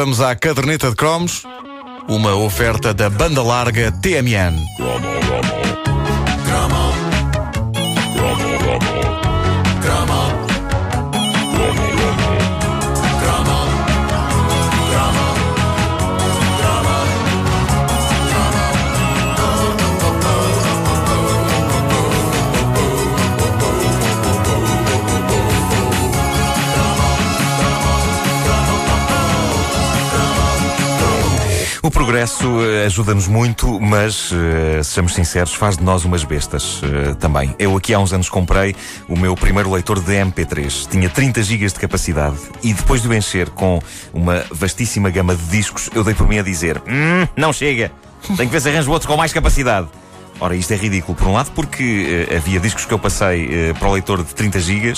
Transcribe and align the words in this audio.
vamos 0.00 0.22
à 0.22 0.34
caderneta 0.34 0.88
de 0.88 0.96
cromos. 0.96 1.42
Uma 2.08 2.34
oferta 2.34 2.94
da 2.94 3.10
banda 3.10 3.42
larga 3.42 3.92
TMN. 3.92 4.56
Progresso 32.10 32.60
eh, 32.64 32.86
ajuda-nos 32.86 33.28
muito, 33.28 33.78
mas, 33.78 34.32
eh, 34.32 34.82
sejamos 34.82 35.14
sinceros, 35.14 35.54
faz 35.54 35.76
de 35.76 35.84
nós 35.84 36.04
umas 36.04 36.24
bestas 36.24 36.80
eh, 36.82 37.14
também. 37.14 37.54
Eu 37.56 37.76
aqui 37.76 37.94
há 37.94 38.00
uns 38.00 38.12
anos 38.12 38.28
comprei 38.28 38.74
o 39.08 39.16
meu 39.16 39.36
primeiro 39.36 39.70
leitor 39.70 40.00
de 40.00 40.12
MP3. 40.14 40.88
Tinha 40.90 41.08
30 41.08 41.40
GB 41.40 41.66
de 41.68 41.74
capacidade 41.74 42.36
e 42.64 42.74
depois 42.74 43.00
de 43.00 43.06
o 43.06 43.14
encher 43.14 43.48
com 43.50 43.80
uma 44.12 44.44
vastíssima 44.50 45.08
gama 45.08 45.36
de 45.36 45.42
discos, 45.50 45.88
eu 45.94 46.02
dei 46.02 46.12
por 46.12 46.26
mim 46.26 46.40
a 46.40 46.42
dizer: 46.42 46.82
Hum, 46.84 47.28
não 47.36 47.52
chega! 47.52 47.92
Tenho 48.26 48.38
que 48.38 48.46
ver 48.46 48.60
se 48.60 48.68
arranjo 48.68 48.90
outro 48.90 49.06
com 49.06 49.16
mais 49.16 49.32
capacidade. 49.32 49.86
Ora, 50.40 50.56
isto 50.56 50.72
é 50.72 50.76
ridículo. 50.76 51.14
Por 51.16 51.26
um 51.26 51.32
lado, 51.34 51.50
porque 51.52 52.26
eh, 52.30 52.36
havia 52.36 52.58
discos 52.58 52.86
que 52.86 52.92
eu 52.94 52.98
passei 52.98 53.48
eh, 53.68 53.72
para 53.74 53.88
o 53.88 53.92
leitor 53.92 54.24
de 54.24 54.34
30 54.34 54.58
GB 54.58 54.92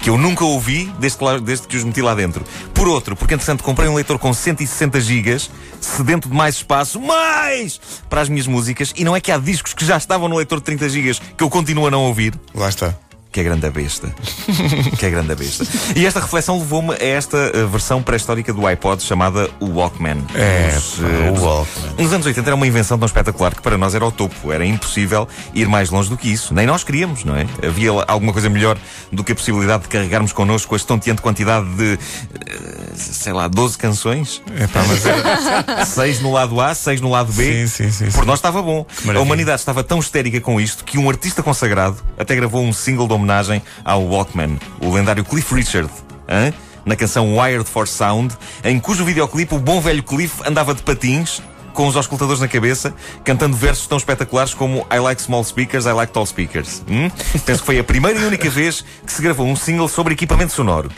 que 0.00 0.10
eu 0.10 0.18
nunca 0.18 0.44
ouvi 0.44 0.92
desde 0.98 1.18
que, 1.18 1.24
lá- 1.24 1.38
desde 1.38 1.66
que 1.68 1.76
os 1.76 1.84
meti 1.84 2.02
lá 2.02 2.14
dentro. 2.14 2.44
Por 2.74 2.88
outro, 2.88 3.14
porque 3.14 3.34
entretanto 3.34 3.62
comprei 3.62 3.88
um 3.88 3.94
leitor 3.94 4.18
com 4.18 4.32
160 4.34 5.00
GB, 5.00 5.40
sedento 5.80 6.28
de 6.28 6.34
mais 6.34 6.56
espaço, 6.56 7.00
mais 7.00 7.80
para 8.10 8.22
as 8.22 8.28
minhas 8.28 8.46
músicas. 8.48 8.92
E 8.96 9.04
não 9.04 9.14
é 9.14 9.20
que 9.20 9.30
há 9.30 9.38
discos 9.38 9.72
que 9.72 9.84
já 9.84 9.96
estavam 9.96 10.28
no 10.28 10.36
leitor 10.36 10.58
de 10.58 10.64
30 10.64 10.88
GB 10.88 11.14
que 11.36 11.44
eu 11.44 11.48
continuo 11.48 11.86
a 11.86 11.90
não 11.92 12.02
ouvir. 12.02 12.34
Lá 12.54 12.68
está. 12.68 12.92
Que 13.30 13.40
é 13.40 13.42
grande 13.44 13.66
a 13.66 13.70
besta. 13.70 14.12
que 14.98 15.04
é 15.04 15.10
grande 15.10 15.30
a 15.30 15.36
besta. 15.36 15.64
E 15.94 16.06
esta 16.06 16.18
reflexão 16.18 16.58
levou-me 16.58 16.94
a 16.94 17.04
esta 17.04 17.36
eh, 17.54 17.66
versão 17.66 18.02
pré-histórica 18.02 18.52
do 18.54 18.66
iPod 18.66 19.02
chamada 19.02 19.50
o 19.60 19.66
Walkman. 19.66 20.24
É, 20.34 20.72
o 21.38 21.40
Walkman. 21.44 21.77
Nos 21.98 22.12
anos 22.12 22.26
80 22.26 22.48
era 22.48 22.54
uma 22.54 22.66
invenção 22.66 22.96
tão 22.96 23.06
espetacular 23.06 23.52
que 23.52 23.60
para 23.60 23.76
nós 23.76 23.92
era 23.92 24.06
o 24.06 24.12
topo. 24.12 24.52
Era 24.52 24.64
impossível 24.64 25.26
ir 25.52 25.66
mais 25.66 25.90
longe 25.90 26.08
do 26.08 26.16
que 26.16 26.32
isso. 26.32 26.54
Nem 26.54 26.64
nós 26.64 26.84
queríamos, 26.84 27.24
não 27.24 27.34
é? 27.34 27.44
Havia 27.66 27.90
alguma 28.06 28.32
coisa 28.32 28.48
melhor 28.48 28.78
do 29.10 29.24
que 29.24 29.32
a 29.32 29.34
possibilidade 29.34 29.82
de 29.82 29.88
carregarmos 29.88 30.32
connosco 30.32 30.74
a 30.74 30.76
estonteante 30.76 31.20
quantidade 31.20 31.68
de, 31.74 31.94
eh, 31.94 32.92
sei 32.94 33.32
lá, 33.32 33.48
12 33.48 33.76
canções. 33.76 34.40
É 34.56 34.68
pá, 34.68 34.84
mas 34.86 35.04
era. 35.04 35.84
6 35.84 36.20
no 36.20 36.32
lado 36.32 36.60
A, 36.60 36.72
6 36.72 37.00
no 37.00 37.10
lado 37.10 37.32
B. 37.32 37.66
Sim, 37.66 37.90
sim, 37.90 37.90
sim, 37.90 38.04
Por 38.12 38.20
sim. 38.20 38.26
nós 38.26 38.38
estava 38.38 38.62
bom. 38.62 38.86
A 39.12 39.20
humanidade 39.20 39.60
estava 39.60 39.82
tão 39.82 39.98
histérica 39.98 40.40
com 40.40 40.60
isto 40.60 40.84
que 40.84 40.98
um 40.98 41.10
artista 41.10 41.42
consagrado 41.42 41.96
até 42.16 42.36
gravou 42.36 42.62
um 42.62 42.72
single 42.72 43.08
de 43.08 43.14
homenagem 43.14 43.60
ao 43.84 44.04
Walkman, 44.04 44.56
o 44.80 44.92
lendário 44.94 45.24
Cliff 45.24 45.52
Richard, 45.52 45.90
hã? 46.28 46.52
na 46.86 46.94
canção 46.94 47.36
Wired 47.36 47.68
for 47.68 47.88
Sound, 47.88 48.34
em 48.62 48.78
cujo 48.78 49.04
videoclipe 49.04 49.52
o 49.54 49.58
bom 49.58 49.80
velho 49.80 50.02
Cliff 50.02 50.40
andava 50.46 50.74
de 50.74 50.82
patins. 50.82 51.42
Com 51.78 51.86
os 51.86 51.94
auscultadores 51.94 52.40
na 52.40 52.48
cabeça, 52.48 52.92
cantando 53.22 53.56
versos 53.56 53.86
tão 53.86 53.96
espetaculares 53.96 54.52
como 54.52 54.84
I 54.92 54.98
like 54.98 55.22
small 55.22 55.44
speakers, 55.44 55.86
I 55.86 55.92
like 55.92 56.12
tall 56.12 56.26
speakers. 56.26 56.82
Hum? 56.90 57.08
Penso 57.46 57.60
que 57.60 57.66
foi 57.66 57.78
a 57.78 57.84
primeira 57.84 58.18
e 58.18 58.24
única 58.24 58.50
vez 58.50 58.84
que 59.06 59.12
se 59.12 59.22
gravou 59.22 59.46
um 59.46 59.54
single 59.54 59.86
sobre 59.86 60.12
equipamento 60.12 60.52
sonoro. 60.52 60.90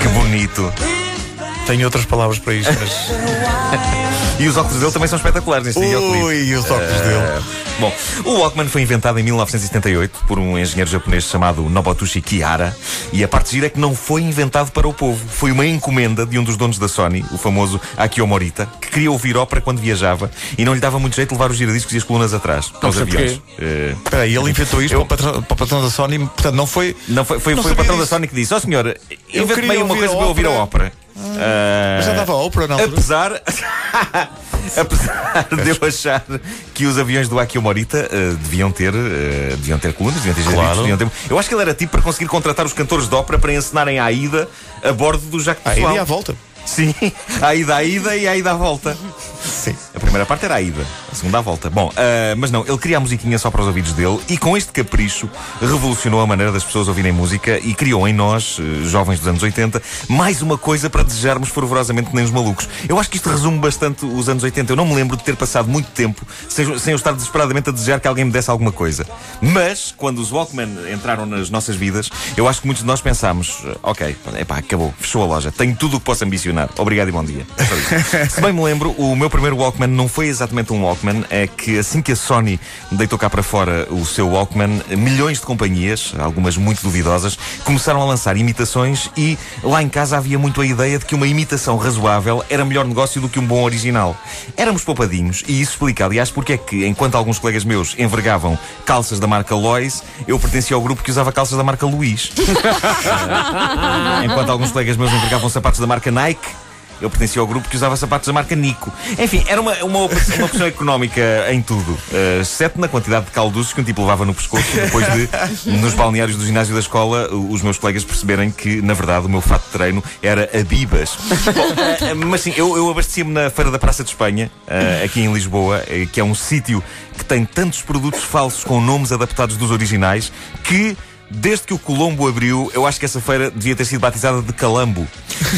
Que 0.00 0.08
bonito! 0.08 0.72
Tenho 1.68 1.84
outras 1.84 2.04
palavras 2.04 2.40
para 2.40 2.54
isto, 2.54 2.72
mas. 2.80 4.10
E 4.38 4.48
os 4.48 4.56
óculos 4.56 4.80
dele 4.80 4.92
também 4.92 5.08
são 5.08 5.16
espetaculares 5.16 5.64
neste 5.66 5.80
videoclipe. 5.80 6.24
Ui, 6.24 6.44
e 6.48 6.54
os 6.54 6.64
óculos 6.68 7.00
dele. 7.00 7.42
Bom, 7.78 7.92
o 8.24 8.38
Walkman 8.40 8.68
foi 8.68 8.82
inventado 8.82 9.18
em 9.18 9.22
1978 9.22 10.24
por 10.26 10.38
um 10.38 10.58
engenheiro 10.58 10.90
japonês 10.90 11.24
chamado 11.24 11.62
Nobutoshi 11.68 12.20
Kihara 12.20 12.76
e 13.12 13.22
a 13.24 13.28
parte 13.28 13.52
gira 13.52 13.66
é 13.66 13.70
que 13.70 13.78
não 13.78 13.94
foi 13.94 14.22
inventado 14.22 14.70
para 14.72 14.86
o 14.88 14.92
povo. 14.92 15.24
Foi 15.28 15.50
uma 15.52 15.64
encomenda 15.64 16.26
de 16.26 16.36
um 16.38 16.44
dos 16.44 16.56
donos 16.56 16.78
da 16.78 16.88
Sony, 16.88 17.24
o 17.32 17.38
famoso 17.38 17.80
Akio 17.96 18.26
Morita, 18.26 18.68
que 18.80 18.88
queria 18.90 19.10
ouvir 19.10 19.36
ópera 19.36 19.60
quando 19.60 19.78
viajava 19.80 20.30
e 20.58 20.64
não 20.64 20.74
lhe 20.74 20.80
dava 20.80 20.98
muito 20.98 21.14
jeito 21.14 21.28
de 21.30 21.34
levar 21.34 21.50
os 21.50 21.56
giradiscos 21.56 21.94
e 21.94 21.96
as 21.98 22.04
colunas 22.04 22.34
atrás 22.34 22.68
para 22.68 22.88
os 22.88 22.96
sei 22.96 23.06
porquê. 23.06 23.22
aviões. 23.22 23.42
Eh, 23.58 23.94
Espera 24.04 24.22
aí, 24.24 24.36
ele 24.36 24.50
inventou 24.50 24.82
isto 24.82 24.94
Eu- 24.94 25.06
para, 25.06 25.14
o 25.14 25.18
patrão, 25.24 25.42
para 25.42 25.54
o 25.54 25.56
patrão 25.56 25.82
da 25.82 25.90
Sony, 25.90 26.18
portanto 26.18 26.54
não 26.54 26.66
foi. 26.66 26.96
não 27.08 27.24
foi, 27.24 27.38
foi, 27.40 27.54
Não 27.54 27.62
foi 27.62 27.72
o 27.72 27.76
patrão 27.76 27.96
da 27.96 28.02
disso. 28.02 28.14
Sony 28.14 28.26
que 28.28 28.34
disse: 28.34 28.52
Ó 28.52 28.58
senhor, 28.60 28.96
invente 29.32 29.62
meio 29.62 29.84
uma 29.84 29.96
coisa 29.96 30.12
para 30.14 30.22
eu 30.22 30.28
ouvir 30.28 30.46
a 30.46 30.50
ópera." 30.50 30.92
Ah, 31.36 31.94
Mas 31.96 32.06
já 32.06 32.12
dava 32.14 32.32
a 32.32 32.36
ópera 32.36 32.72
altura. 32.72 32.84
Apesar, 32.92 33.32
apesar 34.76 35.46
de 35.62 35.70
eu 35.70 35.88
achar 35.88 36.24
que 36.72 36.86
os 36.86 36.98
aviões 36.98 37.28
do 37.28 37.38
Akio 37.38 37.60
Morita 37.62 37.98
eh, 38.10 38.30
deviam 38.42 38.70
ter, 38.70 38.92
eh, 38.94 39.50
deviam 39.56 39.78
ter 39.78 39.92
colunas, 39.92 40.20
deviam 40.22 40.34
ter 40.34 40.52
Claro. 40.54 40.78
deviam 40.80 40.96
ter... 40.98 41.10
Eu 41.28 41.38
acho 41.38 41.48
que 41.48 41.54
ele 41.54 41.62
era 41.62 41.74
tipo 41.74 41.92
para 41.92 42.02
conseguir 42.02 42.26
contratar 42.28 42.64
os 42.66 42.72
cantores 42.72 43.08
de 43.08 43.14
ópera 43.14 43.38
para 43.38 43.52
encenarem 43.52 43.98
a 43.98 44.10
ida 44.10 44.48
a 44.82 44.92
bordo 44.92 45.24
do 45.26 45.40
Jacques 45.40 45.62
Pessoal. 45.64 45.94
e 45.94 45.98
à 45.98 46.04
volta. 46.04 46.34
Sim, 46.64 46.94
a 47.42 47.54
ida 47.54 47.76
à 47.76 47.84
ida 47.84 48.16
e 48.16 48.26
a 48.26 48.36
ida 48.36 48.52
à 48.52 48.54
volta. 48.54 48.96
Sim. 49.44 49.76
A 49.94 50.00
primeira 50.00 50.24
parte 50.24 50.44
era 50.46 50.54
a 50.54 50.60
ida, 50.62 50.82
a 51.14 51.16
segunda 51.16 51.38
à 51.38 51.40
volta. 51.40 51.70
Bom, 51.70 51.92
ah, 51.96 52.34
mas 52.36 52.50
não, 52.50 52.66
ele 52.66 52.76
queria 52.76 52.96
a 52.96 53.00
musiquinha 53.00 53.38
só 53.38 53.50
para 53.50 53.60
os 53.60 53.66
ouvidos 53.68 53.92
dele 53.92 54.18
e 54.28 54.36
com 54.36 54.56
este 54.56 54.72
capricho 54.72 55.30
revolucionou 55.60 56.20
a 56.20 56.26
maneira 56.26 56.50
das 56.50 56.64
pessoas 56.64 56.88
ouvirem 56.88 57.12
música 57.12 57.58
e 57.62 57.72
criou 57.72 58.06
em 58.06 58.12
nós, 58.12 58.58
eh, 58.60 58.88
jovens 58.88 59.20
dos 59.20 59.28
anos 59.28 59.42
80, 59.42 59.80
mais 60.08 60.42
uma 60.42 60.58
coisa 60.58 60.90
para 60.90 61.04
desejarmos 61.04 61.48
fervorosamente 61.48 62.10
que 62.10 62.16
nem 62.16 62.24
os 62.24 62.30
malucos. 62.30 62.68
Eu 62.88 62.98
acho 62.98 63.08
que 63.08 63.16
isto 63.16 63.30
resume 63.30 63.58
bastante 63.58 64.04
os 64.04 64.28
anos 64.28 64.42
80. 64.42 64.72
Eu 64.72 64.76
não 64.76 64.84
me 64.84 64.94
lembro 64.94 65.16
de 65.16 65.22
ter 65.22 65.36
passado 65.36 65.68
muito 65.68 65.86
tempo 65.92 66.26
sem, 66.48 66.78
sem 66.78 66.92
eu 66.92 66.96
estar 66.96 67.12
desesperadamente 67.12 67.68
a 67.68 67.72
desejar 67.72 68.00
que 68.00 68.08
alguém 68.08 68.24
me 68.24 68.32
desse 68.32 68.50
alguma 68.50 68.72
coisa. 68.72 69.06
Mas, 69.40 69.94
quando 69.96 70.18
os 70.18 70.32
Walkman 70.32 70.92
entraram 70.92 71.26
nas 71.26 71.48
nossas 71.48 71.76
vidas, 71.76 72.10
eu 72.36 72.48
acho 72.48 72.60
que 72.60 72.66
muitos 72.66 72.82
de 72.82 72.86
nós 72.86 73.00
pensámos: 73.00 73.62
eh, 73.64 73.76
ok, 73.82 74.16
epá, 74.40 74.58
acabou, 74.58 74.92
fechou 74.98 75.22
a 75.22 75.26
loja, 75.26 75.52
tenho 75.52 75.76
tudo 75.76 75.96
o 75.96 76.00
que 76.00 76.06
posso 76.06 76.24
ambicionar. 76.24 76.68
Obrigado 76.76 77.08
e 77.08 77.12
bom 77.12 77.24
dia. 77.24 77.46
É. 77.56 78.26
Se 78.26 78.40
bem 78.40 78.52
me 78.52 78.62
lembro, 78.62 78.90
o 78.92 79.14
meu 79.14 79.30
primeiro 79.30 79.56
Walkman 79.56 79.88
não 79.88 80.08
foi 80.08 80.26
exatamente 80.26 80.72
um 80.72 80.82
Walkman, 80.82 81.03
é 81.30 81.46
que 81.46 81.78
assim 81.78 82.02
que 82.02 82.12
a 82.12 82.16
Sony 82.16 82.58
deitou 82.90 83.18
cá 83.18 83.28
para 83.28 83.42
fora 83.42 83.86
o 83.90 84.04
seu 84.04 84.28
Walkman, 84.30 84.82
milhões 84.96 85.38
de 85.38 85.46
companhias, 85.46 86.14
algumas 86.18 86.56
muito 86.56 86.82
duvidosas, 86.82 87.38
começaram 87.64 88.00
a 88.02 88.04
lançar 88.04 88.36
imitações 88.36 89.10
e 89.16 89.38
lá 89.62 89.82
em 89.82 89.88
casa 89.88 90.16
havia 90.16 90.38
muito 90.38 90.60
a 90.60 90.66
ideia 90.66 90.98
de 90.98 91.04
que 91.04 91.14
uma 91.14 91.26
imitação 91.26 91.76
razoável 91.76 92.44
era 92.48 92.64
melhor 92.64 92.84
negócio 92.84 93.20
do 93.20 93.28
que 93.28 93.38
um 93.38 93.46
bom 93.46 93.62
original. 93.62 94.16
Éramos 94.56 94.82
poupadinhos 94.82 95.44
e 95.46 95.60
isso 95.60 95.72
explica, 95.72 96.04
aliás, 96.04 96.30
porque 96.30 96.54
é 96.54 96.56
que 96.56 96.86
enquanto 96.86 97.16
alguns 97.16 97.38
colegas 97.38 97.64
meus 97.64 97.94
envergavam 97.98 98.58
calças 98.86 99.18
da 99.20 99.26
marca 99.26 99.54
Lois, 99.54 100.02
eu 100.26 100.38
pertencia 100.38 100.74
ao 100.74 100.82
grupo 100.82 101.02
que 101.02 101.10
usava 101.10 101.32
calças 101.32 101.58
da 101.58 101.64
marca 101.64 101.84
Luís. 101.84 102.32
Enquanto 104.24 104.50
alguns 104.50 104.70
colegas 104.70 104.96
meus 104.96 105.12
envergavam 105.12 105.48
sapatos 105.48 105.80
da 105.80 105.86
marca 105.86 106.10
Nike, 106.10 106.48
eu 107.00 107.10
pertencia 107.10 107.40
ao 107.40 107.46
grupo 107.46 107.68
que 107.68 107.76
usava 107.76 107.96
sapatos 107.96 108.26
da 108.26 108.32
marca 108.32 108.54
Nico. 108.56 108.92
Enfim, 109.18 109.44
era 109.48 109.60
uma, 109.60 109.72
uma, 109.84 110.00
opção- 110.04 110.36
uma 110.36 110.46
opção 110.46 110.66
económica 110.66 111.20
em 111.50 111.60
tudo. 111.62 111.92
Uh, 111.92 112.40
exceto 112.40 112.80
na 112.80 112.88
quantidade 112.88 113.26
de 113.26 113.30
calduços 113.32 113.72
que 113.72 113.80
um 113.80 113.84
tipo 113.84 114.00
levava 114.02 114.24
no 114.24 114.34
pescoço 114.34 114.64
depois 114.74 115.06
de, 115.12 115.70
nos 115.80 115.94
balneários 115.94 116.36
do 116.36 116.44
ginásio 116.44 116.74
da 116.74 116.80
escola, 116.80 117.28
os 117.34 117.62
meus 117.62 117.78
colegas 117.78 118.04
perceberem 118.04 118.50
que, 118.50 118.80
na 118.82 118.94
verdade, 118.94 119.26
o 119.26 119.28
meu 119.28 119.40
fato 119.40 119.64
de 119.66 119.70
treino 119.72 120.02
era 120.22 120.48
Abibas. 120.58 121.16
Bom, 121.54 122.12
uh, 122.12 122.26
mas 122.26 122.40
sim, 122.42 122.52
eu, 122.56 122.76
eu 122.76 122.90
abastecia-me 122.90 123.32
na 123.32 123.50
Feira 123.50 123.70
da 123.70 123.78
Praça 123.78 124.02
de 124.02 124.10
Espanha, 124.10 124.50
uh, 124.66 125.04
aqui 125.04 125.20
em 125.20 125.32
Lisboa, 125.32 125.82
eh, 125.88 126.06
que 126.10 126.20
é 126.20 126.24
um 126.24 126.34
sítio 126.34 126.82
que 127.16 127.24
tem 127.24 127.44
tantos 127.44 127.82
produtos 127.82 128.22
falsos 128.22 128.64
com 128.64 128.80
nomes 128.80 129.12
adaptados 129.12 129.56
dos 129.56 129.70
originais 129.70 130.32
que. 130.62 130.96
Desde 131.30 131.66
que 131.66 131.74
o 131.74 131.78
Colombo 131.78 132.28
abriu, 132.28 132.70
eu 132.74 132.86
acho 132.86 132.98
que 132.98 133.04
essa 133.04 133.20
feira 133.20 133.50
devia 133.50 133.74
ter 133.74 133.84
sido 133.84 134.00
batizada 134.00 134.42
de 134.42 134.52
Calambo. 134.52 135.06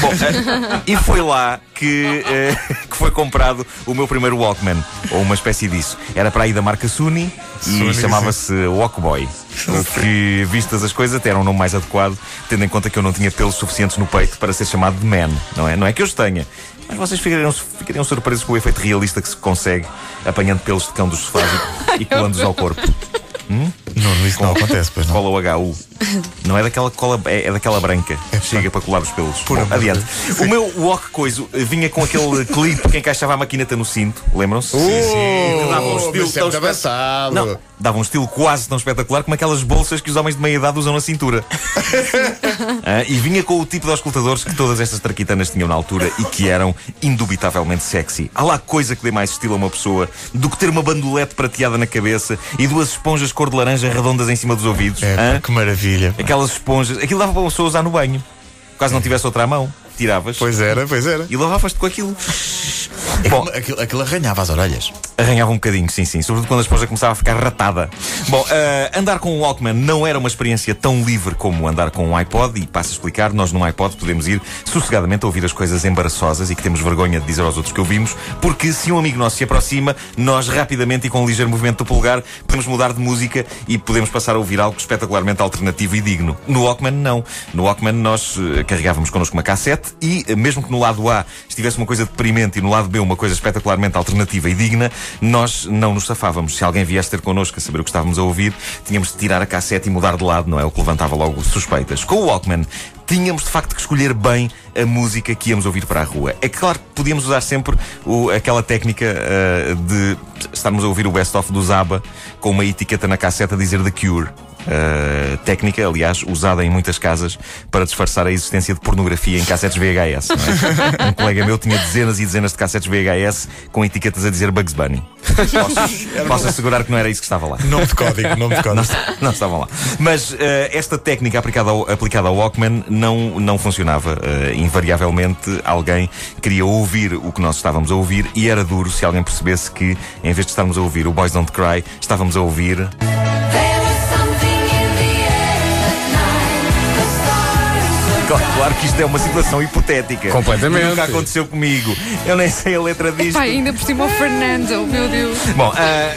Bom, 0.00 0.10
e 0.86 0.96
foi 0.96 1.20
lá 1.20 1.60
que, 1.74 2.24
eh, 2.26 2.56
que 2.88 2.96
foi 2.96 3.10
comprado 3.10 3.66
o 3.84 3.94
meu 3.94 4.08
primeiro 4.08 4.38
Walkman, 4.38 4.82
ou 5.10 5.20
uma 5.22 5.34
espécie 5.34 5.68
disso. 5.68 5.98
Era 6.14 6.30
para 6.30 6.44
aí 6.44 6.52
da 6.52 6.62
marca 6.62 6.88
Sony 6.88 7.30
e 7.66 7.94
chamava-se 7.94 8.52
Walkboy. 8.66 9.28
O 9.68 9.84
que, 9.84 10.46
vistas 10.50 10.82
as 10.84 10.92
coisas, 10.92 11.16
até 11.16 11.30
era 11.30 11.38
um 11.38 11.44
nome 11.44 11.58
mais 11.58 11.74
adequado, 11.74 12.16
tendo 12.48 12.64
em 12.64 12.68
conta 12.68 12.88
que 12.88 12.98
eu 12.98 13.02
não 13.02 13.12
tinha 13.12 13.30
pelos 13.30 13.54
suficientes 13.54 13.96
no 13.96 14.06
peito 14.06 14.38
para 14.38 14.52
ser 14.52 14.66
chamado 14.66 14.98
de 14.98 15.06
man, 15.06 15.30
não 15.56 15.68
é? 15.68 15.76
Não 15.76 15.86
é 15.86 15.92
que 15.92 16.00
eu 16.00 16.06
os 16.06 16.14
tenha. 16.14 16.46
Mas 16.88 16.96
vocês 16.96 17.20
ficariam, 17.20 17.52
ficariam 17.52 18.04
surpresos 18.04 18.44
com 18.44 18.52
o 18.52 18.56
efeito 18.56 18.80
realista 18.80 19.20
que 19.20 19.28
se 19.28 19.36
consegue 19.36 19.86
apanhando 20.24 20.60
pelos 20.60 20.86
de 20.86 20.92
cão 20.92 21.08
dos 21.08 21.18
sofás 21.20 21.50
e, 21.98 22.04
colando-os 22.04 22.42
ao 22.42 22.54
corpo. 22.54 22.80
Não, 23.48 23.72
isso 24.26 24.42
não 24.42 24.52
acontece, 24.52 24.90
pois 24.92 25.06
não. 25.06 25.14
Follow 25.14 25.38
HU. 25.38 25.76
Não 26.44 26.56
é 26.56 26.62
daquela 26.62 26.90
cola, 26.90 27.20
é, 27.26 27.46
é 27.48 27.52
daquela 27.52 27.80
branca. 27.80 28.18
Chega 28.42 28.70
para 28.70 28.80
colar 28.80 29.00
os 29.02 29.10
pelos. 29.10 29.38
Por 29.40 29.58
Bom, 29.58 29.74
adiante. 29.74 30.04
Deus. 30.26 30.40
O 30.40 30.44
meu 30.48 30.72
walk 30.78 31.10
coiso 31.10 31.48
vinha 31.52 31.88
com 31.88 32.02
aquele 32.04 32.44
clipe 32.46 32.88
que 32.88 32.98
encaixava 32.98 33.34
a 33.34 33.36
maquineta 33.36 33.76
no 33.76 33.84
cinto, 33.84 34.22
lembram-se? 34.34 34.70
sim. 34.70 34.78
Que 34.78 35.68
dava 35.70 35.82
um 35.86 35.94
Oh, 35.94 35.98
estilo 35.98 36.28
é 36.28 36.32
tão 36.32 36.42
muito 36.42 36.54
espe- 36.54 36.56
avançado. 36.56 37.34
Não, 37.34 37.58
dava 37.80 37.98
um 37.98 38.02
estilo 38.02 38.28
quase 38.28 38.68
tão 38.68 38.76
espetacular 38.78 39.22
como 39.24 39.34
aquelas 39.34 39.62
bolsas 39.62 40.00
que 40.00 40.10
os 40.10 40.16
homens 40.16 40.36
de 40.36 40.42
meia 40.42 40.56
idade 40.56 40.78
usam 40.78 40.92
na 40.94 41.00
cintura. 41.00 41.44
Ah, 42.84 43.02
e 43.06 43.14
vinha 43.18 43.42
com 43.42 43.60
o 43.60 43.66
tipo 43.66 43.86
de 43.86 43.90
auscultadores 43.92 44.44
que 44.44 44.54
todas 44.54 44.80
estas 44.80 44.98
traquitanas 45.00 45.50
tinham 45.50 45.68
na 45.68 45.74
altura 45.74 46.10
e 46.18 46.24
que 46.24 46.48
eram 46.48 46.74
indubitavelmente 47.02 47.82
sexy. 47.82 48.30
Há 48.34 48.42
lá 48.42 48.58
coisa 48.58 48.94
que 48.96 49.02
dê 49.02 49.10
mais 49.10 49.30
estilo 49.30 49.54
a 49.54 49.56
uma 49.56 49.68
pessoa 49.70 50.08
do 50.32 50.48
que 50.48 50.56
ter 50.56 50.68
uma 50.70 50.82
bandolete 50.82 51.34
prateada 51.34 51.76
na 51.76 51.86
cabeça 51.86 52.38
e 52.58 52.66
duas 52.66 52.90
esponjas 52.90 53.32
cor 53.32 53.50
de 53.50 53.56
laranja 53.56 53.88
redondas 53.88 54.28
em 54.28 54.36
cima 54.36 54.54
dos 54.54 54.64
ouvidos. 54.64 55.02
É, 55.02 55.34
pá, 55.34 55.40
que 55.40 55.50
maravilha. 55.50 55.85
Aquelas 56.18 56.50
esponjas. 56.52 56.98
Aquilo 56.98 57.18
dava 57.20 57.32
para 57.32 57.40
uma 57.42 57.50
pessoa 57.50 57.68
usar 57.68 57.82
no 57.82 57.90
banho. 57.90 58.22
Caso 58.78 58.92
não 58.94 59.00
tivesse 59.00 59.24
outra 59.24 59.44
à 59.44 59.46
mão, 59.46 59.72
tiravas 59.96 60.36
Pois 60.38 60.60
era, 60.60 60.86
pois 60.86 61.06
era. 61.06 61.26
e 61.30 61.36
lavavas-te 61.36 61.78
com 61.78 61.86
aquilo. 61.86 62.14
Bom, 63.30 63.48
Aquilo, 63.54 63.80
aquilo 63.80 64.02
arranhava 64.02 64.42
as 64.42 64.50
orelhas. 64.50 64.92
Arranhava 65.18 65.50
um 65.50 65.54
bocadinho, 65.54 65.90
sim, 65.90 66.04
sim. 66.04 66.20
Sobretudo 66.20 66.48
quando 66.48 66.60
a 66.60 66.62
esposa 66.62 66.86
começava 66.86 67.12
a 67.12 67.14
ficar 67.14 67.42
ratada. 67.42 67.88
Bom, 68.28 68.44
eh, 68.50 68.90
andar 68.94 69.18
com 69.18 69.34
um 69.34 69.40
Walkman 69.40 69.72
não 69.72 70.06
era 70.06 70.18
uma 70.18 70.28
experiência 70.28 70.74
tão 70.74 71.02
livre 71.02 71.34
como 71.34 71.66
andar 71.66 71.90
com 71.90 72.06
um 72.06 72.16
iPod. 72.16 72.60
E 72.60 72.66
passo 72.66 72.90
a 72.90 72.92
explicar, 72.92 73.32
nós 73.32 73.50
num 73.50 73.64
iPod 73.64 73.96
podemos 73.96 74.28
ir 74.28 74.42
sossegadamente 74.64 75.24
a 75.24 75.26
ouvir 75.26 75.44
as 75.44 75.52
coisas 75.52 75.84
embaraçosas 75.84 76.50
e 76.50 76.54
que 76.54 76.62
temos 76.62 76.80
vergonha 76.80 77.18
de 77.18 77.26
dizer 77.26 77.42
aos 77.42 77.56
outros 77.56 77.72
que 77.72 77.80
ouvimos, 77.80 78.14
porque 78.42 78.72
se 78.72 78.92
um 78.92 78.98
amigo 78.98 79.18
nosso 79.18 79.36
se 79.36 79.44
aproxima, 79.44 79.96
nós 80.16 80.48
rapidamente 80.48 81.06
e 81.06 81.10
com 81.10 81.22
um 81.22 81.26
ligeiro 81.26 81.50
movimento 81.50 81.78
do 81.78 81.84
polegar 81.86 82.22
podemos 82.46 82.66
mudar 82.66 82.92
de 82.92 83.00
música 83.00 83.46
e 83.66 83.78
podemos 83.78 84.10
passar 84.10 84.36
a 84.36 84.38
ouvir 84.38 84.60
algo 84.60 84.76
espetacularmente 84.78 85.40
alternativo 85.40 85.96
e 85.96 86.00
digno. 86.00 86.36
No 86.46 86.64
Walkman, 86.64 86.92
não. 86.92 87.24
No 87.54 87.64
Walkman 87.64 87.92
nós 87.92 88.36
eh, 88.38 88.64
carregávamos 88.64 89.10
connosco 89.10 89.34
uma 89.34 89.42
cassete 89.42 89.94
e, 90.00 90.24
eh, 90.28 90.36
mesmo 90.36 90.62
que 90.62 90.70
no 90.70 90.78
lado 90.78 91.08
A 91.08 91.24
estivesse 91.48 91.78
uma 91.78 91.86
coisa 91.86 92.04
deprimente 92.04 92.58
e 92.58 92.62
no 92.62 92.70
lado 92.70 92.88
B 92.88 92.98
uma 92.98 93.16
coisa 93.16 93.34
espetacularmente 93.34 93.96
alternativa 93.96 94.50
e 94.50 94.54
digna, 94.54 94.90
nós 95.20 95.64
não 95.66 95.94
nos 95.94 96.06
safávamos. 96.06 96.56
Se 96.56 96.64
alguém 96.64 96.84
viesse 96.84 97.10
ter 97.10 97.20
connosco 97.20 97.58
a 97.58 97.60
saber 97.60 97.80
o 97.80 97.84
que 97.84 97.90
estávamos 97.90 98.18
a 98.18 98.22
ouvir, 98.22 98.54
tínhamos 98.84 99.12
de 99.12 99.18
tirar 99.18 99.42
a 99.42 99.46
cassete 99.46 99.88
e 99.88 99.90
mudar 99.90 100.16
de 100.16 100.24
lado, 100.24 100.48
não 100.50 100.58
é? 100.58 100.64
O 100.64 100.70
que 100.70 100.80
levantava 100.80 101.14
logo 101.16 101.42
suspeitas. 101.42 102.04
Com 102.04 102.16
o 102.16 102.26
Walkman, 102.26 102.66
tínhamos 103.06 103.44
de 103.44 103.50
facto 103.50 103.74
que 103.74 103.80
escolher 103.80 104.12
bem 104.12 104.50
a 104.80 104.84
música 104.84 105.34
que 105.34 105.50
íamos 105.50 105.64
ouvir 105.66 105.86
para 105.86 106.00
a 106.00 106.04
rua. 106.04 106.34
É 106.40 106.48
claro 106.48 106.78
que 106.78 106.84
podíamos 106.94 107.24
usar 107.24 107.40
sempre 107.40 107.76
o- 108.04 108.30
aquela 108.30 108.62
técnica 108.62 109.06
ah, 109.06 109.74
de 109.74 110.16
estarmos 110.52 110.84
a 110.84 110.88
ouvir 110.88 111.06
o 111.06 111.10
best-of 111.12 111.52
do 111.52 111.62
Zaba 111.62 112.02
com 112.40 112.50
uma 112.50 112.64
etiqueta 112.64 113.06
na 113.08 113.16
cassete 113.16 113.54
a 113.54 113.56
dizer 113.56 113.82
The 113.82 113.90
Cure. 113.90 114.28
Uh, 114.66 115.36
técnica, 115.44 115.86
aliás, 115.86 116.24
usada 116.26 116.64
em 116.64 116.68
muitas 116.68 116.98
casas 116.98 117.38
para 117.70 117.84
disfarçar 117.84 118.26
a 118.26 118.32
existência 118.32 118.74
de 118.74 118.80
pornografia 118.80 119.38
em 119.38 119.44
cassetes 119.44 119.76
VHS. 119.78 120.30
não 120.30 121.04
é? 121.06 121.06
um 121.08 121.12
colega 121.12 121.46
meu 121.46 121.56
tinha 121.56 121.78
dezenas 121.78 122.18
e 122.18 122.24
dezenas 122.26 122.50
de 122.50 122.58
cassetes 122.58 122.88
VHS 122.88 123.48
com 123.70 123.84
etiquetas 123.84 124.24
a 124.24 124.30
dizer 124.30 124.50
Bugs 124.50 124.72
Bunny. 124.74 125.00
Posso, 125.36 126.26
posso 126.26 126.48
assegurar 126.48 126.84
que 126.84 126.90
não 126.90 126.98
era 126.98 127.08
isso 127.08 127.20
que 127.20 127.26
estava 127.26 127.46
lá. 127.46 127.58
Nome 127.64 127.86
de 127.86 127.94
código, 127.94 128.36
nome 128.36 128.56
de 128.56 128.62
código. 128.62 128.86
Não 129.20 129.30
estavam 129.30 129.60
lá. 129.60 129.68
Mas 129.98 130.34
eh, 130.38 130.70
esta 130.72 130.96
técnica 130.98 131.38
aplicada 131.38 131.70
ao, 131.70 131.90
aplicada 131.90 132.28
ao 132.28 132.36
Walkman 132.36 132.84
não, 132.88 133.38
não 133.40 133.58
funcionava. 133.58 134.18
Eh, 134.22 134.54
invariavelmente, 134.54 135.60
alguém 135.64 136.08
queria 136.40 136.64
ouvir 136.64 137.14
o 137.14 137.32
que 137.32 137.40
nós 137.40 137.56
estávamos 137.56 137.90
a 137.90 137.94
ouvir 137.94 138.26
e 138.34 138.48
era 138.48 138.64
duro 138.64 138.90
se 138.90 139.04
alguém 139.04 139.22
percebesse 139.22 139.70
que, 139.70 139.96
em 140.22 140.32
vez 140.32 140.46
de 140.46 140.52
estarmos 140.52 140.78
a 140.78 140.80
ouvir 140.80 141.06
o 141.06 141.12
Boys 141.12 141.32
Don't 141.32 141.52
Cry, 141.52 141.84
estávamos 142.00 142.36
a 142.36 142.40
ouvir. 142.40 142.88
Claro, 148.56 148.74
que 148.74 148.86
isto 148.86 148.98
é 148.98 149.04
uma 149.04 149.18
situação 149.18 149.62
hipotética. 149.62 150.30
Completamente. 150.30 150.86
Nunca 150.86 151.04
aconteceu 151.04 151.46
comigo. 151.46 151.94
Eu 152.24 152.36
nem 152.36 152.48
sei 152.48 152.74
a 152.74 152.80
letra 152.80 153.12
disto. 153.12 153.34
Pai, 153.34 153.50
ainda 153.50 153.70
por 153.70 153.82
cima 153.82 154.06
o 154.06 154.08
Fernando, 154.08 154.86
meu 154.86 155.06
Deus. 155.08 155.38
Bom, 155.54 155.70
ah, 155.76 156.14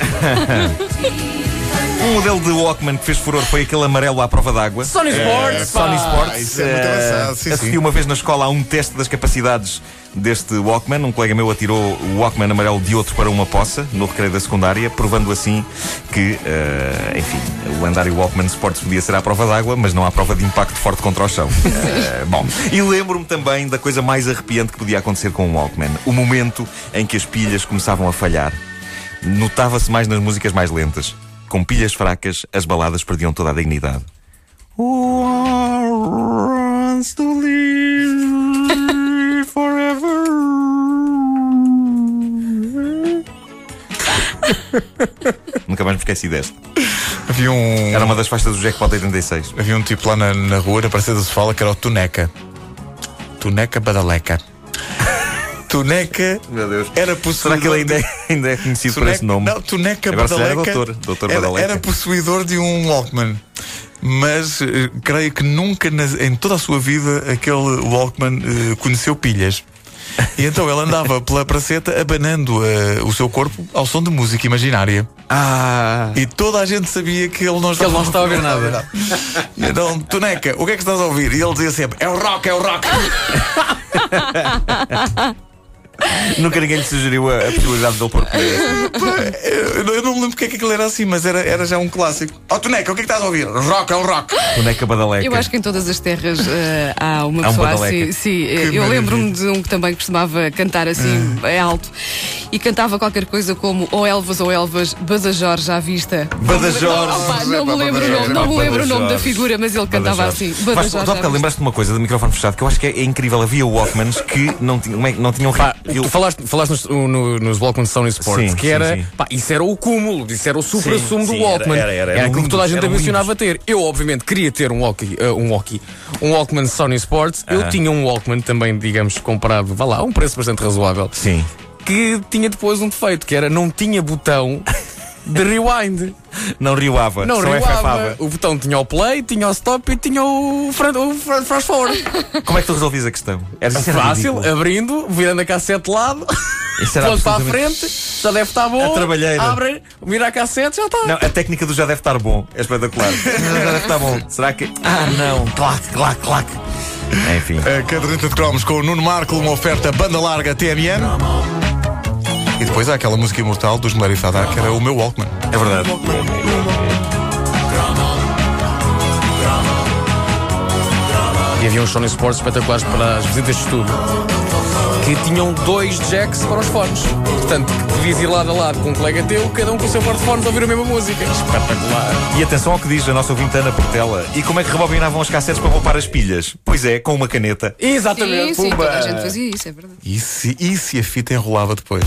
um 2.02 2.14
modelo 2.14 2.40
de 2.40 2.50
Walkman 2.50 2.96
que 2.96 3.06
fez 3.06 3.18
furor 3.18 3.42
foi 3.42 3.64
aquele 3.64 3.84
amarelo 3.84 4.22
à 4.22 4.28
prova 4.30 4.54
d'água. 4.54 4.86
Sony 4.86 5.10
Sports, 5.10 5.68
Sony 5.68 5.98
pá. 5.98 6.06
Sports. 6.06 6.42
isso 6.42 6.62
é 6.62 6.66
muito 6.66 6.88
eh, 6.88 7.30
assisti 7.32 7.72
sim. 7.72 7.78
uma 7.78 7.92
vez 7.92 8.06
na 8.06 8.14
escola 8.14 8.46
a 8.46 8.50
um 8.50 8.64
teste 8.64 8.96
das 8.96 9.10
capacidades 9.10 9.82
deste 10.14 10.56
Walkman. 10.56 11.04
Um 11.04 11.12
colega 11.12 11.36
meu 11.36 11.50
atirou 11.50 11.80
o 11.80 12.18
Walkman 12.18 12.52
amarelo 12.52 12.80
de 12.80 12.96
outro 12.96 13.16
para 13.16 13.30
uma 13.30 13.46
poça 13.46 13.88
no 13.94 14.06
recreio 14.06 14.32
da 14.32 14.40
secundária, 14.40 14.90
provando 14.90 15.32
assim 15.32 15.64
que, 16.12 16.40
eh, 16.46 17.18
enfim, 17.18 17.40
o 17.78 17.84
lendário 17.84 18.16
Walkman 18.16 18.46
Sports 18.48 18.82
podia 18.82 19.02
ser 19.02 19.16
à 19.16 19.22
prova 19.22 19.46
d'água, 19.46 19.76
mas 19.76 19.94
não 19.94 20.06
à 20.06 20.12
prova 20.12 20.36
de 20.36 20.44
impacto 20.44 20.76
forte 20.76 21.02
contra 21.02 21.24
o 21.24 21.30
chão. 21.30 21.50
Eh, 22.00 22.26
bom, 22.26 22.46
e 22.72 22.82
lembro-me 22.82 23.26
também 23.26 23.68
da 23.68 23.78
coisa 23.78 24.02
mais 24.02 24.28
arrepiante 24.28 24.72
que 24.72 24.78
podia 24.78 25.00
acontecer 25.00 25.32
com 25.32 25.48
um 25.48 25.56
Walkman: 25.56 25.90
o 26.06 26.12
momento 26.12 26.68
em 26.94 27.06
que 27.06 27.18
as 27.18 27.26
pilhas 27.26 27.66
começavam 27.66 28.08
a 28.08 28.14
falhar. 28.14 28.54
Notava-se 29.22 29.92
mais 29.92 30.08
nas 30.08 30.20
músicas 30.20 30.54
mais 30.54 30.72
lentas. 30.72 31.16
Com 31.48 31.64
pilhas 31.64 31.94
fracas, 31.94 32.46
as 32.54 32.66
baladas 32.66 33.04
perdiam 33.04 33.34
toda 33.34 33.50
a 33.50 33.54
dignidade. 33.54 34.04
Who 34.78 35.24
wants 37.00 37.14
to 37.16 37.42
live 37.42 38.39
Nunca 45.68 45.84
mais 45.84 45.96
me 45.98 46.02
esqueci 46.02 46.28
desta. 46.28 46.54
Havia 47.28 47.52
um, 47.52 47.94
Era 47.94 48.06
uma 48.06 48.16
das 48.16 48.28
faixas 48.28 48.56
do 48.56 48.62
Jackpot 48.62 48.92
86. 48.92 49.54
havia 49.58 49.76
um 49.78 49.82
tipo 49.82 50.08
lá 50.10 50.16
na, 50.16 50.34
na 50.34 50.58
rua, 50.58 50.82
na 50.82 50.90
Praça 50.90 51.14
do 51.14 51.24
Sofala, 51.24 51.54
que 51.54 51.62
era 51.64 51.72
o 51.72 51.76
Tuneca. 51.76 52.30
Tuneca 53.40 53.80
Badaleca. 53.80 54.40
Tuneca 55.70 56.40
Meu 56.50 56.68
Deus. 56.68 56.88
era 56.96 57.16
possuidor. 57.16 57.58
Será 57.58 57.58
que 57.62 57.68
ele 57.68 57.76
ainda 57.82 58.00
é, 58.00 58.04
ainda 58.34 58.50
é 58.52 58.58
conhecido 58.58 58.94
por 58.96 59.00
Tuneca- 59.02 59.16
esse 59.16 59.26
nome? 59.26 59.46
Não, 59.46 59.62
Tuneca 59.62 60.10
Agora 60.12 60.28
se 60.28 60.34
Badaleca. 60.36 60.74
doutor, 60.74 60.96
doutor 60.96 61.32
era, 61.32 61.42
Badaleca. 61.42 61.64
era 61.72 61.80
possuidor 61.80 62.44
de 62.46 62.58
um 62.58 62.88
Walkman. 62.88 63.40
Mas 64.02 64.62
eh, 64.62 64.90
creio 65.04 65.32
que 65.32 65.44
nunca 65.44 65.92
na- 65.92 66.06
em 66.26 66.34
toda 66.36 66.56
a 66.56 66.58
sua 66.58 66.80
vida 66.80 67.32
aquele 67.32 67.56
Walkman 67.58 68.42
eh, 68.72 68.76
conheceu 68.78 69.16
pilhas. 69.16 69.64
E 70.38 70.46
então 70.46 70.70
ele 70.70 70.80
andava 70.80 71.22
pela 71.22 71.46
praceta 71.46 72.00
abanando 72.02 72.66
eh, 72.66 73.02
o 73.04 73.14
seu 73.14 73.30
corpo 73.30 73.68
ao 73.74 73.86
som 73.86 74.02
de 74.02 74.10
música 74.10 74.46
imaginária. 74.46 75.08
Ah! 75.30 76.12
E 76.16 76.26
toda 76.26 76.60
a 76.60 76.66
gente 76.66 76.90
sabia 76.90 77.30
que 77.30 77.44
ele 77.44 77.60
não 77.60 77.72
estava, 77.72 77.90
ele 77.90 77.98
não 77.98 78.04
estava 78.04 78.26
a 78.26 78.30
ver 78.30 78.42
nada. 78.42 78.90
E 79.58 79.66
então, 79.66 80.00
Tuneca, 80.00 80.56
o 80.58 80.66
que 80.66 80.72
é 80.72 80.76
que 80.76 80.82
estás 80.82 81.00
a 81.00 81.06
ouvir? 81.06 81.32
E 81.34 81.42
ele 81.42 81.54
dizia 81.54 81.72
sempre: 81.72 81.98
é 82.00 82.08
o 82.08 82.18
rock, 82.18 82.50
é 82.50 82.54
o 82.54 82.62
rock. 82.62 82.88
Nunca 86.38 86.60
ninguém 86.60 86.78
lhe 86.78 86.84
sugeriu 86.84 87.30
a, 87.30 87.38
a 87.38 87.52
possibilidade 87.52 87.98
de 87.98 88.04
ele 88.04 88.10
pôr 88.12 88.26
eu, 89.44 89.96
eu 89.96 90.02
não 90.04 90.12
me 90.14 90.22
lembro 90.22 90.30
porque 90.32 90.46
é 90.46 90.48
que 90.48 90.56
aquilo 90.56 90.72
era 90.72 90.86
assim, 90.86 91.06
mas 91.06 91.26
era, 91.26 91.40
era 91.40 91.66
já 91.66 91.78
um 91.78 91.88
clássico. 91.90 92.40
Ó 92.50 92.60
Tuneca, 92.60 92.92
o 92.92 92.96
que 92.96 93.02
é 93.02 93.06
que 93.06 93.12
estás 93.12 93.22
a 93.22 93.26
ouvir? 93.26 93.46
Rock, 93.48 93.92
é 93.92 93.96
o 93.96 94.02
rock. 94.06 94.36
Boneca 94.56 94.86
badaleca. 94.86 95.26
Eu 95.26 95.36
acho 95.36 95.50
que 95.50 95.58
em 95.58 95.62
todas 95.62 95.88
as 95.90 96.00
terras 96.00 96.40
eh, 96.48 96.94
há 96.98 97.26
uma 97.26 97.46
Há 97.46 97.50
um 97.50 97.52
pessoa 97.52 97.68
badaleca. 97.68 98.10
assim. 98.10 98.12
Sim, 98.12 98.46
eh, 98.46 98.52
eu 98.54 98.58
maravilha. 98.58 98.88
lembro-me 98.90 99.32
de 99.32 99.48
um 99.48 99.62
que 99.62 99.70
também 99.70 99.94
costumava 99.94 100.52
cantar 100.52 100.88
assim, 100.88 101.40
é 101.44 101.60
alto, 101.60 101.90
e 102.52 102.58
cantava 102.60 102.98
qualquer 102.98 103.26
coisa 103.26 103.54
como 103.56 103.88
ou 103.92 104.06
Elvas 104.06 104.40
ou 104.40 104.52
Elvas, 104.52 104.94
Badajoz 105.02 105.70
à 105.70 105.80
vista. 105.80 106.28
Badajoz. 106.42 107.16
Opa, 107.16 107.46
não 107.46 107.66
me 107.66 107.76
lembro 107.76 108.06
o 108.06 108.08
nome, 108.10 108.34
não 108.34 108.48
me 108.48 108.58
lembro 108.58 108.84
o 108.84 108.86
nome 108.88 109.10
da 109.10 109.20
figura, 109.20 109.58
mas 109.58 109.76
ele 109.76 109.88
cantava 109.88 110.26
assim. 110.26 110.54
Mas, 110.66 110.76
Badajoz 110.76 111.10
vista. 111.10 111.28
lembraste 111.28 111.58
de 111.60 111.62
uma 111.66 111.72
coisa 111.72 111.94
do 111.94 112.00
microfone 112.00 112.32
fechado 112.32 112.56
que 112.56 112.64
eu 112.64 112.68
acho 112.68 112.80
que 112.80 112.88
é, 112.88 113.04
incrível. 113.04 113.42
Havia 113.42 113.66
Walkmans 113.66 114.22
que 114.22 114.54
não, 114.60 114.80
tinham- 114.80 114.98
como 114.98 115.08
é 115.08 115.12
não 115.14 115.32
tinham. 115.32 115.54
Pá, 115.54 115.76
eu- 115.86 116.04
tu 116.04 116.10
falaste, 116.10 116.42
falaste 116.46 116.72
nos, 116.72 116.86
no- 116.86 117.38
nos 117.40 117.60
Walkman 117.60 117.86
Sony 117.86 118.10
Sports 118.10 118.54
que 118.56 118.68
era, 118.68 119.00
pá, 119.16 119.26
isso 119.30 119.52
era 119.54 119.64
o 119.64 119.76
cúmulo, 119.78 120.26
isso 120.32 120.48
era 120.50 120.58
o 120.58 120.62
supra-sumo 120.64 121.26
do 121.26 121.34
Walkman. 121.36 121.78
era- 121.78 121.94
era- 121.94 122.12
era 122.14 122.26
aquilo 122.28 122.44
que 122.44 122.50
toda 122.50 122.64
a 122.64 122.68
gente 122.68 122.86
ambicionava 122.86 123.36
ter. 123.36 123.60
Eu, 123.68 123.84
obviamente, 123.84 124.24
queria 124.26 124.52
ter 124.52 124.72
um 124.72 124.82
walkie, 124.82 125.16
eh, 125.20 125.32
um 125.32 125.52
walkie, 125.52 125.82
um 126.22 126.32
Walkman 126.32 126.66
Sony 126.66 126.96
Sports. 126.96 127.44
Eu 127.48 127.70
tinha 127.70 127.92
um 127.92 128.06
Walkman 128.06 128.42
também, 128.42 128.78
digamos, 128.78 129.18
comprado, 129.20 129.74
vá 129.76 129.86
lá, 129.86 130.04
um 130.04 130.12
preço 130.12 130.36
bastante 130.36 130.64
razoável, 130.64 131.10
Sim. 131.12 131.44
Que 131.86 132.22
tinha 132.30 132.50
depois 132.50 132.82
um 132.82 132.90
defeito, 132.90 133.26
que 133.26 133.36
era 133.36 133.50
não 133.50 133.70
tinha 133.70 134.02
botão 134.02 134.62
de 135.26 135.44
rewind. 135.44 136.14
Não 136.60 136.74
rioava. 136.76 137.26
Não 137.26 137.42
só. 137.42 138.16
O 138.20 138.30
botão 138.30 138.58
tinha 138.58 138.78
o 138.78 138.86
play, 138.86 139.22
tinha 139.24 139.48
o 139.48 139.52
stop 139.52 139.92
e 139.92 139.98
tinha 139.98 140.24
o, 140.24 140.72
fran- 140.72 140.94
o 140.98 141.14
fast 141.44 141.66
forward. 141.68 142.02
Como 142.46 142.58
é 142.58 142.62
que 142.62 142.68
tu 142.68 142.74
resolvias 142.74 143.06
a 143.06 143.12
questão? 143.12 143.42
Era, 143.60 143.72
Fácil, 143.72 144.36
ridículo. 144.36 144.54
abrindo, 144.58 145.08
virando 145.10 145.42
a 145.42 145.46
cassete 145.46 145.86
de 145.86 145.92
lado, 145.92 146.26
ponto 146.26 147.22
para 147.24 147.36
a 147.36 147.40
frente, 147.42 147.88
já 148.22 148.32
deve 148.32 148.50
estar 148.50 148.70
bom. 148.70 148.92
A 148.92 148.94
trabalheira. 148.94 149.42
Abre, 149.42 149.82
vira 150.06 150.28
a 150.28 150.32
cassete, 150.32 150.78
já 150.78 150.86
está. 150.86 151.00
Não, 151.08 151.16
a 151.16 151.30
técnica 151.30 151.66
do 151.66 151.74
já 151.74 151.86
deve 151.86 152.00
estar 152.00 152.18
bom 152.20 152.48
é 152.56 152.62
espetacular. 152.62 153.12
já 153.12 153.32
deve 153.66 153.78
estar 153.78 153.98
bom. 154.00 154.20
Será 154.30 154.54
que. 154.54 154.72
Ah, 154.84 155.08
não. 155.18 155.46
Clac, 155.48 155.82
clac, 155.92 156.22
clac. 156.22 156.48
Enfim. 157.36 157.58
A 157.60 157.82
caderneta 157.84 158.30
de 158.30 158.36
cromos 158.36 158.64
com 158.64 158.76
o 158.76 158.84
Nuno 158.84 159.02
Marco, 159.02 159.36
uma 159.36 159.52
oferta 159.52 159.92
banda 159.92 160.20
larga 160.20 160.54
TMN. 160.56 161.69
E 162.60 162.66
depois 162.66 162.90
há 162.90 162.96
aquela 162.96 163.16
música 163.18 163.40
imortal 163.40 163.78
dos 163.78 163.94
Mulher 163.94 164.12
e 164.12 164.16
Fadá, 164.16 164.46
que 164.46 164.60
era 164.60 164.72
o 164.72 164.82
meu 164.82 164.96
Walkman. 164.96 165.28
É 165.52 165.58
verdade. 165.58 165.90
havia 171.70 171.84
uns 171.84 171.92
Sony 171.92 172.08
Sports 172.08 172.40
espetaculares 172.40 172.84
para 172.84 173.18
as 173.18 173.26
visitas 173.28 173.56
de 173.56 173.62
estudo 173.62 173.92
que 175.06 175.16
tinham 175.24 175.54
dois 175.54 175.98
jacks 176.10 176.44
para 176.46 176.60
os 176.60 176.68
fones. 176.68 177.02
Portanto, 177.26 177.72
podias 177.96 178.20
ir 178.20 178.28
lado 178.28 178.52
a 178.52 178.54
lado 178.54 178.80
com 178.80 178.90
um 178.90 178.94
colega 178.94 179.24
teu, 179.24 179.50
cada 179.50 179.72
um 179.72 179.78
com 179.78 179.86
o 179.86 179.90
seu 179.90 180.02
porta-fones 180.02 180.46
a 180.46 180.50
ouvir 180.50 180.64
a 180.64 180.68
mesma 180.68 180.86
música. 180.86 181.24
Espetacular. 181.24 182.12
E 182.38 182.44
atenção 182.44 182.74
ao 182.74 182.80
que 182.80 182.88
diz 182.88 183.10
a 183.10 183.14
nossa 183.14 183.34
ouvinte 183.34 183.58
Ana 183.58 183.72
Portela. 183.72 184.24
E 184.36 184.44
como 184.44 184.60
é 184.60 184.64
que 184.64 184.70
rebobinavam 184.70 185.20
os 185.20 185.30
cassetes 185.30 185.60
para 185.60 185.72
poupar 185.72 185.98
as 185.98 186.06
pilhas? 186.06 186.56
Pois 186.64 186.86
é, 186.86 187.00
com 187.00 187.16
uma 187.16 187.28
caneta. 187.28 187.76
Sim, 187.80 187.88
Exatamente. 187.88 188.56
sim, 188.56 188.70
Pumba. 188.70 188.86
toda 188.86 188.98
a 189.00 189.02
gente 189.02 189.22
fazia 189.22 189.50
isso, 189.50 189.68
é 189.68 189.72
verdade. 189.72 189.98
E 190.04 190.20
se, 190.20 190.56
e 190.60 190.78
se 190.78 191.00
a 191.00 191.04
fita 191.04 191.34
enrolava 191.34 191.74
depois? 191.76 192.04